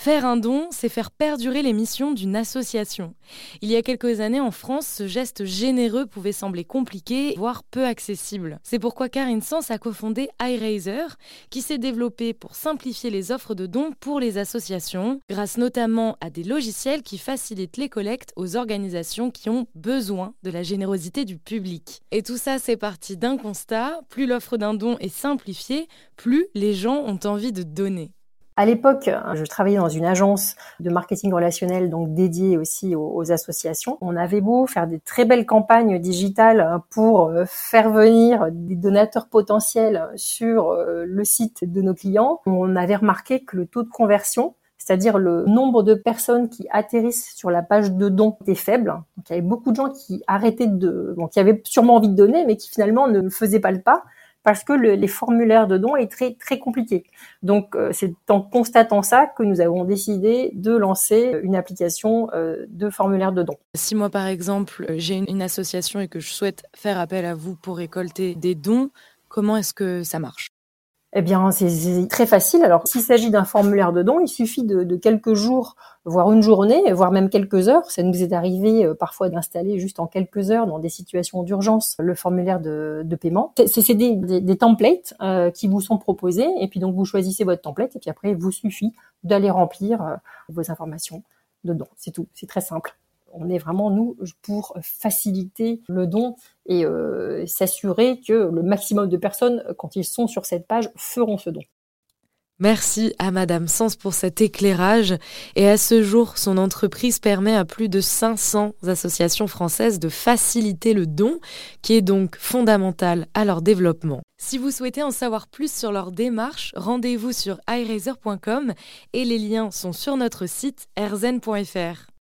[0.00, 3.14] Faire un don, c'est faire perdurer les missions d'une association.
[3.62, 7.84] Il y a quelques années en France, ce geste généreux pouvait sembler compliqué, voire peu
[7.84, 8.60] accessible.
[8.62, 11.16] C'est pourquoi Karine Sens a cofondé iRaiser,
[11.50, 16.30] qui s'est développé pour simplifier les offres de dons pour les associations, grâce notamment à
[16.30, 21.38] des logiciels qui facilitent les collectes aux organisations qui ont besoin de la générosité du
[21.38, 22.02] public.
[22.12, 26.72] Et tout ça, c'est parti d'un constat, plus l'offre d'un don est simplifiée, plus les
[26.72, 28.12] gens ont envie de donner.
[28.58, 33.98] À l'époque, je travaillais dans une agence de marketing relationnel, donc dédiée aussi aux, associations.
[34.00, 39.28] On avait beau faire des très belles campagnes digitales pour euh, faire venir des donateurs
[39.28, 42.40] potentiels sur euh, le site de nos clients.
[42.46, 47.34] On avait remarqué que le taux de conversion c'est-à-dire le nombre de personnes qui atterrissent
[47.36, 48.94] sur la page de dons était faible.
[49.16, 52.08] Donc, il y avait beaucoup de gens qui arrêtaient de, bon, qui avaient sûrement envie
[52.08, 54.04] de donner, mais qui finalement ne faisaient pas le pas
[54.48, 57.04] parce que les formulaires de dons est très très compliqué.
[57.42, 62.64] Donc euh, c'est en constatant ça que nous avons décidé de lancer une application euh,
[62.70, 63.58] de formulaire de dons.
[63.74, 67.56] Si moi par exemple j'ai une association et que je souhaite faire appel à vous
[67.56, 68.88] pour récolter des dons,
[69.28, 70.48] comment est-ce que ça marche?
[71.14, 72.62] Eh bien, c'est très facile.
[72.62, 76.92] Alors, s'il s'agit d'un formulaire de don, il suffit de, quelques jours, voire une journée,
[76.92, 77.90] voire même quelques heures.
[77.90, 81.96] Ça nous est arrivé euh, parfois d'installer juste en quelques heures, dans des situations d'urgence,
[81.98, 83.54] le formulaire de, paiement.
[83.66, 87.62] C'est des, des, templates euh, qui vous sont proposés, et puis donc vous choisissez votre
[87.62, 88.92] template, et puis après, il vous suffit
[89.24, 90.16] d'aller remplir euh,
[90.50, 91.22] vos informations
[91.64, 91.86] de don.
[91.96, 92.26] C'est tout.
[92.34, 92.98] C'est très simple
[93.32, 99.16] on est vraiment nous pour faciliter le don et euh, s'assurer que le maximum de
[99.16, 101.62] personnes, quand ils sont sur cette page, feront ce don.
[102.60, 105.14] Merci à Madame Sens pour cet éclairage.
[105.54, 110.92] Et à ce jour, son entreprise permet à plus de 500 associations françaises de faciliter
[110.92, 111.38] le don,
[111.82, 114.22] qui est donc fondamental à leur développement.
[114.40, 118.72] Si vous souhaitez en savoir plus sur leur démarche, rendez-vous sur iRaiser.com
[119.12, 122.17] et les liens sont sur notre site erzen.fr.